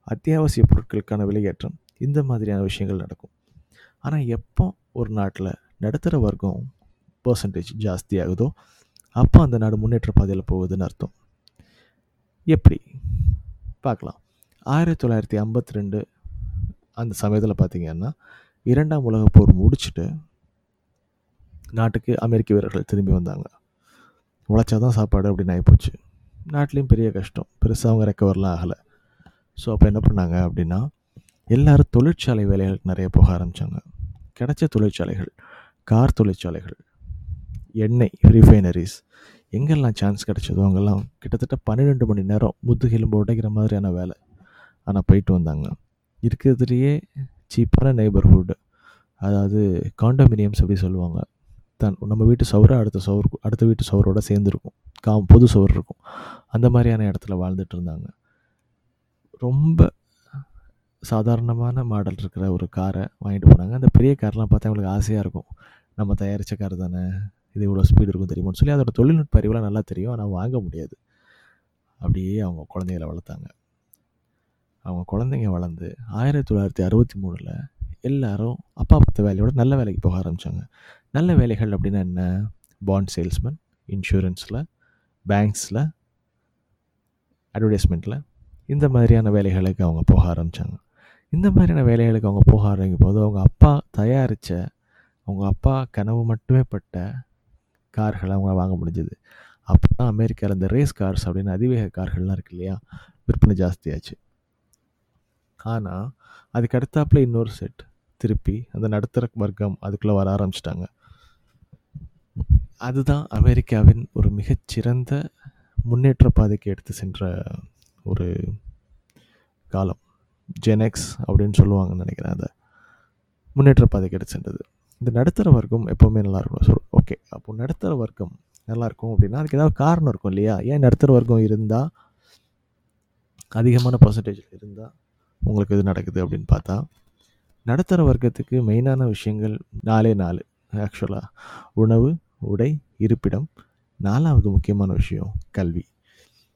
அத்தியாவசிய 0.03 0.63
பொருட்களுக்கான 0.72 1.25
விலையேற்றம் 1.29 1.75
இந்த 1.98 2.24
மாதிரியான 2.24 2.62
விஷயங்கள் 2.62 3.03
நடக்கும். 3.03 3.34
ஆனால் 4.00 4.25
எப்போ 4.38 4.65
ஒரு 4.91 5.10
நாட்டில் 5.10 5.51
நடுத்தர 5.77 6.19
வர்க்கம் 6.19 6.60
பர்சன்டேஜ் 7.25 7.72
ஜாஸ்தியாகுதோ 7.79 8.48
அப்போ 9.15 9.39
அந்த 9.41 9.57
நாடு 9.57 9.77
முன்னேற்ற 9.77 10.12
பாதையில் 10.13 10.50
போகுதுன்னு 10.51 10.86
அர்த்தம். 10.88 11.13
எப்படி? 12.48 12.79
பார்க்கலாம். 13.79 14.19
ஆயிரத்தி 14.74 15.00
தொள்ளாயிரத்தி 15.01 15.38
ஐம்பத்தி 15.41 15.75
ரெண்டு 15.77 16.00
அந்த 17.01 17.13
சமயத்தில் 17.22 17.60
பார்த்தீங்கன்னா 17.62 18.10
இரண்டாம் 18.65 19.05
உலகப் 19.10 19.36
போர் 19.36 19.51
முடிச்சுட்டு 19.62 20.05
நாட்டுக்கு 21.77 22.12
அமெரிக்க 22.25 22.50
வீரர்கள் 22.55 22.88
திரும்பி 22.91 23.13
வந்தாங்க. 23.17 23.48
உழைச்சா 24.50 24.77
தான் 24.86 24.95
சாப்பாடு 24.98 25.29
அப்படின்னு 25.31 25.53
ஆகிப்போச்சு 25.55 25.93
நாட்டிலையும் 26.53 26.89
பெரிய 26.93 27.07
கஷ்டம். 27.17 27.48
பெருசாக 27.62 27.91
அவங்க 27.91 28.05
ரெக்கவர்லாம் 28.10 28.55
ஆகலை. 28.55 28.77
ஸோ 29.62 29.67
அப்போ 29.74 29.86
என்ன 29.91 30.01
பண்ணாங்க 30.07 30.36
அப்படின்னா 30.48 30.79
எல்லோரும் 31.55 31.91
தொழிற்சாலை 31.95 32.43
வேலைகளுக்கு 32.51 32.91
நிறைய 32.91 33.07
போக 33.17 33.27
ஆரம்பித்தாங்க 33.38 33.77
கிடைச்ச 34.39 34.63
தொழிற்சாலைகள் 34.75 35.31
கார் 35.91 36.17
தொழிற்சாலைகள் 36.19 36.77
எண்ணெய் 37.86 38.15
ரிஃபைனரிஸ் 38.36 38.98
எங்கெல்லாம் 39.57 39.98
சான்ஸ் 40.00 40.27
கிடைச்சதோ 40.29 40.62
அங்கெல்லாம் 40.67 41.01
கிட்டத்தட்ட 41.24 41.55
பன்னிரெண்டு 41.69 42.05
மணி 42.10 42.24
நேரம் 42.31 42.55
முதுகெலும்பு 42.67 43.17
உடைக்கிற 43.24 43.50
மாதிரியான 43.57 43.91
வேலை. 44.00 44.15
ஆனால் 44.88 45.06
போயிட்டு 45.06 45.34
வந்தாங்க. 45.34 45.68
இருக்கிறதுலையே 46.24 46.94
சீப்பான 47.54 47.94
நெய்பர்ஹுட் 48.01 48.54
அதாவது 49.22 49.60
காண்டோமினியம்ஸ் 50.04 50.62
அப்படி 50.63 50.80
சொல்லுவாங்க. 50.80 51.20
தன் 51.77 51.98
நம்ம 52.01 52.24
வீட்டு 52.25 52.46
சவரை 52.51 52.75
அடுத்த 52.80 53.00
சவர் 53.00 53.27
அடுத்த 53.42 53.63
வீட்டு 53.65 53.84
சவரோட 53.92 54.20
சேர்ந்துருக்கும். 54.27 54.75
கா 55.01 55.20
பொது 55.34 55.48
சவர் 55.54 55.74
இருக்கும். 55.74 56.01
அந்த 56.48 56.70
மாதிரியான 56.70 57.12
இடத்துல 57.12 57.36
வாழ்ந்துட்டு 57.42 57.75
இருந்தாங்க. 57.77 58.08
ரொம்ப 59.42 59.89
சாதாரணமான 61.04 61.84
மாடல் 61.84 62.20
இருக்கிற 62.20 62.46
ஒரு 62.51 62.70
காரை 62.70 63.04
வாங்கிட்டு 63.24 63.50
போனாங்க. 63.51 63.74
அந்த 63.74 63.89
பெரிய 63.92 64.15
கார்லாம் 64.22 64.50
பார்த்தா 64.51 64.70
அவங்களுக்கு 64.70 64.94
ஆசையாக 64.98 65.24
இருக்கும். 65.25 65.50
நம்ம 65.94 66.13
தயாரித்த 66.13 66.56
கார் 66.56 66.75
தானே? 66.75 67.04
இது 67.56 67.63
இவ்வளோ 67.68 67.84
ஸ்பீடு 67.89 68.10
இருக்கும் 68.12 68.32
தெரியுமான்னு 68.32 68.60
சொல்லி 68.62 68.74
அதோட 68.75 68.92
தொழில்நுட்ப 68.94 69.39
அறிவுலாம் 69.39 69.63
நல்லா 69.63 69.82
தெரியும். 69.86 70.12
ஆனால் 70.12 70.27
வாங்க 70.27 70.60
முடியாது. 70.60 70.96
அப்படியே 72.00 72.39
அவங்க 72.39 72.63
குழந்தைகளை 72.68 73.08
வளர்த்தாங்க. 73.12 73.48
அவங்க 74.86 75.04
குழந்தைங்க 75.12 75.50
வளர்ந்து 75.50 75.96
ஆயிரத்தி 76.08 76.56
தொள்ளாயிரத்தி 76.56 76.82
அறுபத்தி 76.82 77.20
மூணில் 77.20 77.51
எல்லாரும் 78.01 78.58
அப்பா 78.74 78.98
பத்த 78.98 79.22
வேலையோட 79.22 79.48
நல்ல 79.54 79.75
வேலைக்கு 79.75 80.10
போக 80.10 80.18
ஆரம்பித்தாங்க 80.20 80.63
நல்ல 81.12 81.36
வேலைகள் 81.36 81.72
அப்படின்னா 81.72 82.00
என்ன? 82.00 82.46
பாண்ட் 82.86 83.12
சேல்ஸ்மேன் 83.15 83.58
இன்சூரன்ஸில் 83.88 84.63
பேங்க்ஸில் 85.25 85.82
அட்வர்டைஸ்மெண்ட்டில் 87.56 88.18
இந்த 88.65 88.89
மாதிரியான 88.89 89.30
வேலைகளுக்கு 89.30 89.82
அவங்க 89.82 90.01
போக 90.06 90.22
ஆரம்பித்தாங்க 90.34 90.75
இந்த 91.34 91.51
மாதிரியான 91.51 91.86
வேலைகளுக்கு 91.89 92.30
அவங்க 92.30 92.44
போக 92.46 92.68
ஆரம்பிக்கும் 92.68 93.08
போது 93.08 93.20
அவங்க 93.20 93.39
அப்பா 93.42 93.82
தயாரித்த 93.92 94.70
அவங்க 95.27 95.46
அப்பா 95.48 95.86
கனவு 95.92 96.25
மட்டுமே 96.25 96.62
பட்ட 96.70 96.98
கார்களை 97.89 98.34
அவங்க 98.36 98.54
வாங்க 98.54 98.75
முடிஞ்சது. 98.75 99.13
அப்போ 99.68 99.88
தான் 99.96 100.08
அமெரிக்காவில் 100.08 100.56
இந்த 100.56 100.68
ரேஸ் 100.68 100.94
கார்ஸ் 101.00 101.25
அப்படின்னு 101.25 101.50
அதிவேக 101.50 102.04
கார்கள்லாம் 102.04 102.32
இருக்கு 102.32 102.54
இல்லையா? 102.56 102.75
விற்பனை 103.25 103.56
ஜாஸ்தியாச்சு. 103.56 104.15
ஆனால் 105.74 106.05
அதுக்கு 106.55 106.77
அடுத்தாப்புல 106.79 107.22
இன்னொரு 107.27 107.51
செட் 107.60 107.81
திருப்பி 108.22 108.55
அந்த 108.74 108.88
நடுத்தர 108.88 109.29
வர்க்கம் 109.43 109.77
அதுக்குள்ளே 109.86 110.15
வர 110.17 110.27
ஆரம்பிச்சிட்டாங்க. 110.36 110.86
அதுதான் 112.88 113.25
அமெரிக்காவின் 113.38 114.03
ஒரு 114.17 114.29
மிகச்சிறந்த 114.39 115.12
முன்னேற்ற 115.89 116.27
பாதைக்கு 116.29 116.72
எடுத்து 116.74 116.93
சென்ற 116.93 117.22
ஒரு 118.05 118.27
காலம். 119.74 120.01
ஜெனெக்ஸ் 120.65 121.07
அப்படின்னு 121.27 121.60
சொல்லுவாங்கன்னு 121.62 122.03
நினைக்கிறேன் 122.03 122.36
அதை. 122.38 122.50
முன்னேற்ற 123.55 123.86
பாதைக்கு 123.93 124.17
எடுத்து 124.17 124.36
சென்றது. 124.36 124.62
இந்த 125.01 125.10
நடுத்தர 125.19 125.51
வர்க்கம் 125.51 125.86
எப்போவுமே 125.93 126.22
நல்லா 126.25 126.41
இருக்கும் 126.41 126.65
ஸோ 126.67 126.74
ஓகே 126.98 127.15
அப்போ 127.36 127.55
நடுத்தர 127.62 127.93
வர்க்கம் 128.03 128.34
நல்லாயிருக்கும் 128.67 129.12
அப்படின்னா 129.13 129.39
அதுக்கு 129.41 129.57
ஏதாவது 129.57 129.75
காரணம் 129.81 130.12
இருக்கும் 130.12 130.31
இல்லையா? 130.34 130.53
ஏன் 130.72 130.84
நடுத்தர 130.86 131.10
வர்க்கம் 131.17 131.43
இருந்தால் 131.48 131.89
அதிகமான 133.60 133.95
பர்சன்டேஜ் 134.05 134.41
இருந்தால் 134.57 134.93
உங்களுக்கு 135.45 135.75
இது 135.75 135.83
நடக்குது 135.83 136.19
அப்படின்னு 136.25 136.47
பார்த்தா 136.55 136.77
நடுத்தர 137.65 137.99
வர்க்கத்துக்கு 138.11 138.57
மெயினான 138.67 139.05
விஷயங்கள் 139.05 139.55
நாலே 139.81 140.13
நாலு 140.13 140.45
ஆக்சுவலாக 140.73 141.29
உணவு 141.73 142.09
உடை 142.37 142.71
இருப்பிடம். 142.97 143.47
நாலாவது 143.99 144.49
முக்கியமான 144.49 144.93
விஷயம் 144.93 145.31
கல்வி. 145.51 145.85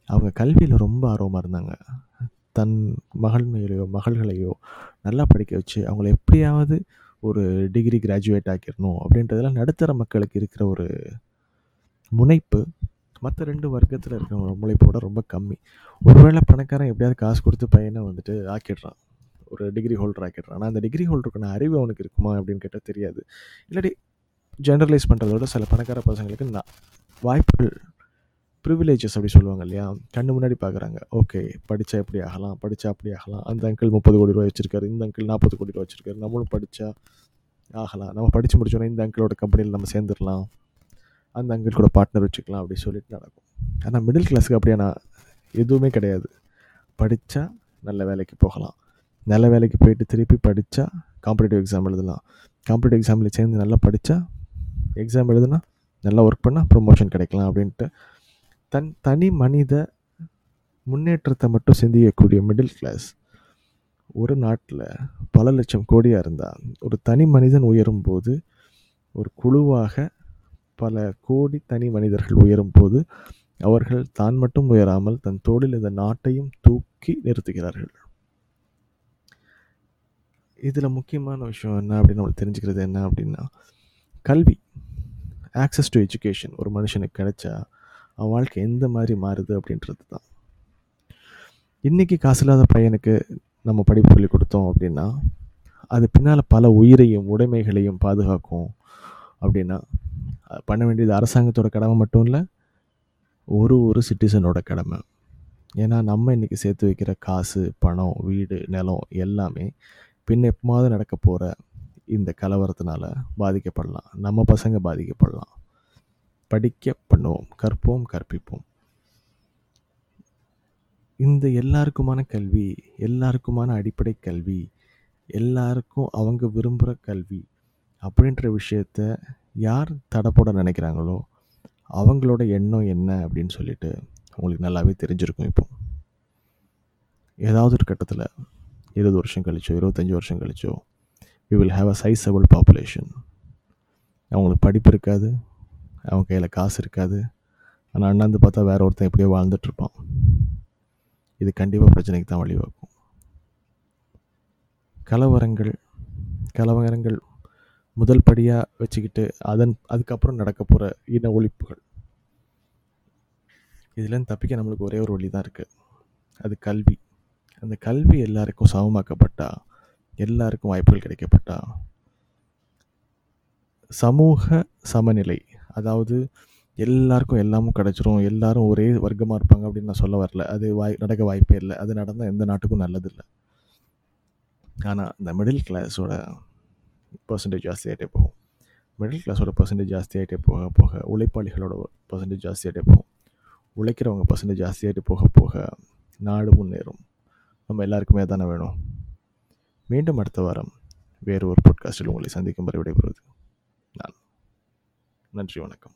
அவங்க 0.06 0.30
கல்வியில் 0.30 0.78
ரொம்ப 0.78 1.10
ஆர்வமாக 1.10 1.48
இருந்தாங்க. 1.48 1.74
தன் 2.52 2.96
மகள்மையிலையோ 3.24 3.86
மகள்களையோ 3.94 4.52
நல்லா 5.02 5.26
படிக்க 5.28 5.56
வச்சு 5.56 5.80
அவங்கள 5.90 6.08
எப்படியாவது 6.08 6.78
ஒரு 7.20 7.70
டிகிரி 7.72 7.98
கிராஜுவேட் 7.98 8.50
ஆக்கிடணும் 8.50 8.98
அப்படின்றதெல்லாம் 9.06 9.52
நடுத்தர 9.52 9.94
மக்களுக்கு 9.94 10.40
இருக்கிற 10.40 10.66
ஒரு 10.66 10.88
முனைப்பு 12.12 12.60
மற்ற 13.20 13.46
ரெண்டு 13.52 13.68
வர்க்கத்தில் 13.76 14.16
இருக்கிற 14.18 14.56
முனைப்போட 14.62 14.98
ரொம்ப 15.08 15.22
கம்மி. 15.34 15.58
ஒருவேளை 16.02 16.42
பணக்காரன் 16.52 16.92
எப்படியாவது 16.92 17.22
காசு 17.24 17.42
கொடுத்து 17.42 17.68
பையனை 17.76 18.02
வந்துட்டு 18.10 18.36
ஆக்கிடுறான். 18.56 18.98
ஒரு 19.54 19.66
டிகிரி 19.76 19.96
ஹோல்டர் 20.02 20.26
ஆக்கிடுறான். 20.26 20.56
ஆனால் 20.58 20.70
அந்த 20.72 20.82
டிகிரி 20.86 21.06
ஹோல்டருக்கான 21.08 21.52
அறிவு 21.58 21.78
அவனுக்கு 21.78 22.04
இருக்குமா 22.06 22.32
அப்படின்னு 22.38 22.64
கேட்டால் 22.66 22.88
தெரியாது. 22.90 23.22
இல்லாட்டி 23.70 23.92
ஜென்ரலைஸ் 24.68 25.10
பண்ணுறதோட 25.12 25.46
சில 25.54 25.66
பணக்கார 25.70 26.00
பசங்களுக்கு 26.10 26.46
நான் 26.58 26.70
வாய்ப்புகள் 27.24 27.72
ப்ரிவிலேஜஸ் 28.66 29.16
அப்படி 29.18 29.32
சொல்லுவாங்க 29.34 29.64
இல்லையா? 29.68 29.86
கண்ணு 30.16 30.32
முன்னாடி 30.36 30.56
பார்க்குறாங்க 30.64 31.00
ஓகே 31.20 31.42
படித்தா 31.70 31.96
எப்படி 32.04 32.20
ஆகலாம் 32.30 32.58
படித்தா 32.64 32.88
அப்படி 32.94 33.12
ஆகலாம். 33.18 33.44
அந்த 33.52 33.64
அங்கிள் 33.70 33.94
முப்பது 33.96 34.18
கோடி 34.18 34.34
ரூபா 34.36 34.46
வச்சுருக்காரு 34.48 34.88
இந்த 34.94 35.04
அங்கிள் 35.08 35.30
நாற்பது 35.32 35.58
கோடி 35.60 35.74
ரூபா 35.76 35.86
வச்சுருக்காரு. 35.86 36.18
நம்மளும் 36.24 36.52
படித்தா 36.56 36.88
ஆகலாம். 37.84 38.12
நம்ம 38.16 38.28
படித்து 38.36 38.58
முடிச்சோன்னா 38.60 38.90
இந்த 38.94 39.02
அங்கிளோட 39.08 39.36
கம்பெனியில் 39.44 39.76
நம்ம 39.76 39.90
சேர்ந்துடலாம் 39.94 40.46
அந்த 41.36 41.56
அங்கிள் 41.56 41.80
கூட 41.80 41.90
பார்ட்னர் 41.98 42.26
வச்சுக்கலாம் 42.26 42.62
அப்படி 42.62 42.80
சொல்லிட்டு 42.86 43.16
நடக்கும். 43.16 43.46
ஆனால் 43.86 44.04
மிடில் 44.08 44.28
கிளாஸுக்கு 44.30 44.58
அப்படியே 44.60 44.78
நான் 44.84 45.00
எதுவுமே 45.56 45.90
கிடையாது. 45.98 46.28
படித்தா 47.00 47.44
நல்ல 47.88 48.06
வேலைக்கு 48.10 48.36
போகலாம். 48.46 48.76
நல்ல 49.28 49.46
வேலைக்கு 49.54 49.78
போயிட்டு 49.84 50.06
திருப்பி 50.12 50.38
படித்தா 50.48 50.86
காம்படிட்டிவ் 51.26 51.62
எக்ஸாம் 51.64 51.88
எழுதலாம். 51.90 52.22
காம்படிட்டிவ் 52.68 53.02
எக்ஸாமில் 53.02 53.36
சேர்ந்து 53.38 53.62
நல்லா 53.64 53.78
படித்தா 53.86 54.16
எக்ஸாம் 55.04 55.32
எழுதுனா 55.34 55.60
நல்லா 56.04 56.22
ஒர்க் 56.28 56.46
பண்ணால் 56.48 56.68
ப்ரொமோஷன் 56.74 57.14
கிடைக்கலாம் 57.14 57.48
அப்படின்ட்டு 57.50 57.86
தன் 58.74 58.90
தனி 59.08 59.28
மனித 59.42 59.74
முன்னேற்றத்தை 60.88 61.48
மட்டும் 61.54 61.78
சிந்திக்கக்கூடிய 61.80 62.40
மிடில் 62.50 62.76
கிளாஸ் 62.78 63.08
ஒரு 64.22 64.36
நாட்டில் 64.44 64.86
பல 65.36 65.52
லட்சம் 65.58 65.86
கோடியாக 65.92 66.24
இருந்தால் 66.24 66.62
ஒரு 66.86 66.96
தனி 67.10 67.26
மனிதன் 67.36 67.68
உயரும் 67.72 68.02
போது 68.02 68.34
ஒரு 69.16 69.30
குழுவாக 69.42 70.06
பல 70.84 71.04
கோடி 71.28 71.58
தனி 71.72 71.88
மனிதர்கள் 71.96 72.42
உயரும் 72.44 72.76
போது 72.78 73.00
அவர்கள் 73.68 74.04
தான் 74.20 74.38
மட்டும் 74.42 74.70
உயராமல் 74.74 75.22
தன் 75.26 75.42
தோளில் 75.48 75.78
இந்த 75.80 75.90
நாட்டையும் 76.02 76.52
தூக்கி 76.66 77.14
நிறுத்துகிறார்கள். 77.26 77.94
இதில் 80.60 80.96
முக்கியமான 80.98 81.40
விஷயம் 81.52 81.80
என்ன 81.82 81.98
அப்படின்னு 82.00 82.22
நம்ம 82.22 82.38
தெரிஞ்சுக்கிறது 82.42 82.82
என்ன 82.88 83.00
அப்படின்னா 83.08 83.44
கல்வி 84.26 84.56
ஆக்சஸ் 85.66 85.94
டு 85.94 86.00
எஜுகேஷன் 86.06 86.56
ஒரு 86.62 86.70
மனுஷனுக்கு 86.78 87.20
கிடைச்சா 87.20 87.54
அவன் 88.18 88.34
வாழ்க்கை 88.34 88.64
எந்த 88.70 88.86
மாதிரி 88.96 89.14
மாறுது 89.24 89.54
அப்படின்றது 89.60 90.02
தான். 90.14 90.26
இன்றைக்கி 91.84 92.16
காசு 92.26 92.42
இல்லாத 92.44 92.64
பையனுக்கு 92.74 93.14
நம்ம 93.68 93.84
படிப்பு 93.90 94.14
சொல்லி 94.16 94.30
கொடுத்தோம் 94.32 94.68
அப்படின்னா 94.72 95.06
அது 95.96 96.06
பின்னால் 96.16 96.50
பல 96.54 96.70
உயிரையும் 96.80 97.30
உடைமைகளையும் 97.34 98.02
பாதுகாக்கும் 98.06 98.70
அப்படின்னா 99.44 99.78
பண்ண 100.66 100.86
வேண்டியது 100.86 101.14
அரசாங்கத்தோட 101.14 101.68
கடமை 101.68 101.96
மட்டும் 101.96 102.24
இல்லை 102.24 102.42
ஒரு 103.46 103.84
ஒரு 103.84 104.02
சிட்டிசனோட 104.10 104.60
கடமை. 104.64 105.00
ஏன்னா 105.76 106.04
நம்ம 106.04 106.36
இன்றைக்கி 106.36 106.54
சேர்த்து 106.54 106.90
வைக்கிற 106.90 107.14
காசு 107.20 107.72
பணம் 107.78 108.16
வீடு 108.18 108.64
நிலம் 108.68 109.06
எல்லாமே 109.10 109.72
பின்ன 110.28 110.52
எப்போமாவது 110.52 110.88
நடக்க 110.88 111.18
போகிற 111.22 111.56
இந்த 112.06 112.34
கலவரத்தினால 112.42 113.14
பாதிக்கப்படலாம். 113.40 114.10
நம்ம 114.14 114.44
பசங்க 114.54 114.78
பாதிக்கப்படலாம். 114.84 115.54
படிக்க 116.48 116.94
பண்ணுவோம் 117.16 117.46
கற்போம் 117.62 118.02
கற்பிப்போம். 118.12 118.66
இந்த 121.16 121.48
எல்லாருக்குமான 121.48 122.20
கல்வி 122.28 122.76
எல்லாருக்குமான 122.98 123.74
அடிப்படை 123.74 124.16
கல்வி 124.20 124.70
எல்லாருக்கும் 125.28 126.08
அவங்க 126.12 126.48
விரும்புகிற 126.48 126.96
கல்வி 127.02 127.46
அப்படின்ற 128.04 128.58
விஷயத்த 128.58 129.18
யார் 129.66 129.92
தடை 130.14 130.30
போட 130.32 130.50
நினைக்கிறாங்களோ 130.52 131.18
அவங்களோட 132.00 132.42
எண்ணம் 132.58 132.90
என்ன 132.94 133.10
அப்படின்னு 133.26 133.54
சொல்லிட்டு 133.58 133.90
உங்களுக்கு 134.36 134.66
நல்லாவே 134.68 134.94
தெரிஞ்சிருக்கும் 135.04 135.50
இப்போ. 135.52 135.64
ஏதாவது 137.40 137.76
ஒரு 137.78 137.86
கட்டத்தில் 137.92 138.26
இருபது 138.98 139.16
வருஷம் 139.20 139.46
கழிச்சோ 139.48 139.74
இருபத்தஞ்சி 139.80 140.14
வருஷம் 140.18 140.42
கழிச்சோ 140.42 140.72
we 141.52 141.58
will 141.62 141.76
have 141.78 141.90
a 141.94 141.98
sizable 142.04 142.46
population 142.56 143.10
அவங்களுக்கு 144.32 144.66
படிப்பு 144.68 144.90
இருக்காது 144.94 145.30
அவங்க 146.04 146.26
கையில் 146.28 146.56
காசு 146.58 146.78
இருக்காது. 146.84 147.20
ஆனால் 147.96 148.10
அண்ணாந்து 148.12 148.40
பார்த்தா 148.44 148.64
வேற 148.72 148.80
ஒருத்தன் 148.88 149.10
எப்படியோ 149.10 149.30
வாழ்ந்துட்டுருப்பான் 149.36 149.96
இது 151.42 151.50
கண்டிப்பாக 151.62 151.92
பிரச்சனைக்கு 151.96 152.30
தான் 152.32 152.44
வழிவகுக்கும். 152.44 152.94
கலவரங்கள் 155.12 155.74
கலவரங்கள் 156.58 157.18
முதல் 158.02 158.26
படியாக 158.30 158.70
வச்சுக்கிட்டு 158.82 159.24
அதன் 159.52 159.74
அதுக்கப்புறம் 159.94 160.40
நடக்க 160.42 160.62
போகிற 160.64 160.84
இன 161.16 161.32
ஒழிப்புகள். 161.38 161.82
இதுலேருந்து 164.00 164.32
தப்பிக்க 164.32 164.60
நம்மளுக்கு 164.60 164.88
ஒரே 164.90 165.00
ஒரு 165.06 165.12
வழி 165.16 165.30
தான் 165.36 165.46
இருக்குது 165.46 165.72
அது 166.46 166.56
கல்வி. 166.68 166.96
அந்த 167.64 167.76
கல்வி 167.88 168.18
எல்லாருக்கும் 168.28 168.72
சமமாக்கப்பட்டா 168.76 169.50
எல்லாருக்கும் 170.26 170.72
வாய்ப்புகள் 170.74 171.06
கிடைக்கப்பட்டா 171.06 171.58
சமூக 173.92 174.64
சமநிலை 174.92 175.40
அதாவது 175.80 176.16
எல்லாருக்கும் 176.78 177.42
எல்லாமும் 177.44 177.76
கிடைச்சிரும் 177.78 178.26
எல்லாரும் 178.32 178.68
ஒரே 178.72 178.86
வர்க்கமாக 179.06 179.38
இருப்பாங்க 179.40 179.66
அப்படின்னு 179.68 179.90
நான் 179.92 180.04
சொல்ல 180.04 180.18
வரல. 180.22 180.44
அது 180.54 180.68
வாய் 180.80 181.02
நடக்க 181.04 181.22
வாய்ப்பே 181.30 181.58
இல்லை. 181.62 181.76
அது 181.84 181.92
நடந்தால் 182.00 182.32
எந்த 182.34 182.44
நாட்டுக்கும் 182.52 182.84
நல்லதில்லை. 182.86 183.26
ஆனால் 184.92 185.12
இந்த 185.20 185.32
மிடில் 185.40 185.66
கிளாஸோட 185.70 186.14
பர்சன்டேஜ் 187.28 187.66
ஜாஸ்தியாகிட்டே 187.68 188.08
போகும். 188.12 188.34
மிடில் 189.00 189.22
கிளாஸோட 189.26 189.48
பர்சன்டேஜ் 189.58 189.92
ஜாஸ்தியாகிட்டே 189.94 190.38
போக 190.42 190.70
போக 190.74 191.18
உழைப்பாளிகளோட 191.18 191.82
பர்சன்டேஜ் 192.10 192.54
ஜாஸ்தியாகிட்டே 192.54 192.82
போகும். 192.86 193.06
உழைக்கிறவங்க 193.76 194.22
பர்சன்டேஜ் 194.34 194.62
ஜாஸ்தியாகிட்டு 194.62 195.00
போக 195.04 195.28
போக 195.34 195.70
நாடு 196.18 196.66
முன்னேறும். 196.66 197.00
நம்ம 197.68 197.84
எல்லாருக்குமே 197.84 198.26
தானே 198.26 198.46
வேணும். 198.46 198.76
மீண்டும் 199.86 200.18
அடுத்த 200.18 200.42
வாரம் 200.42 200.72
வேறு 201.20 201.48
ஒரு 201.48 201.62
பாட்காஸ்டில் 201.70 202.08
உங்களை 202.08 202.30
சந்திக்கும் 202.30 202.66
வரை 202.66 202.82
விடைபெறுவது 202.82 203.32
நான். 203.94 204.16
நன்றி 205.30 205.62
வணக்கம். 205.62 205.92